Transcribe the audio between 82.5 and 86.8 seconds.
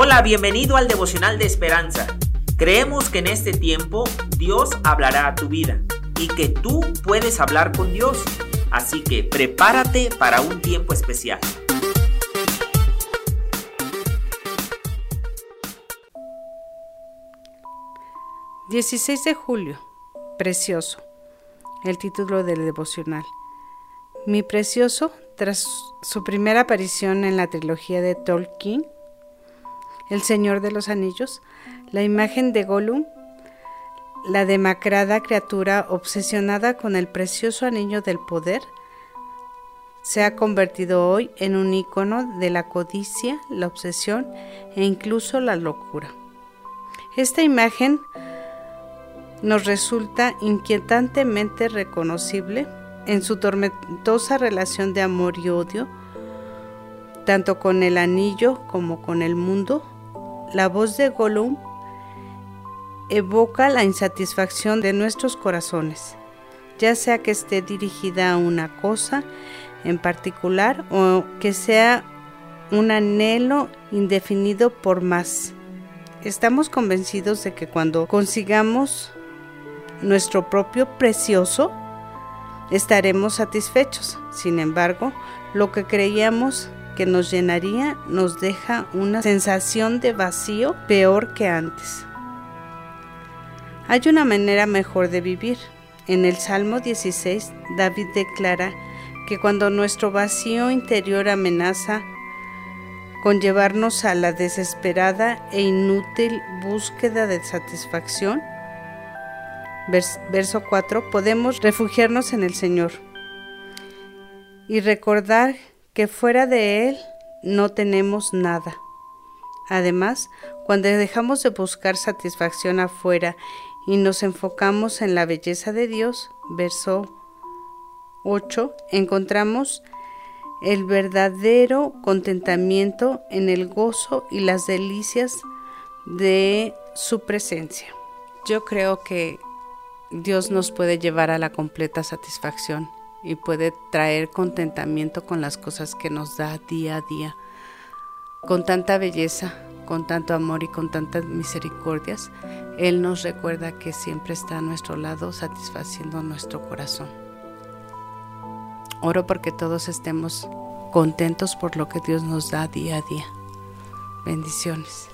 estaremos satisfechos. Sin embargo, lo que creíamos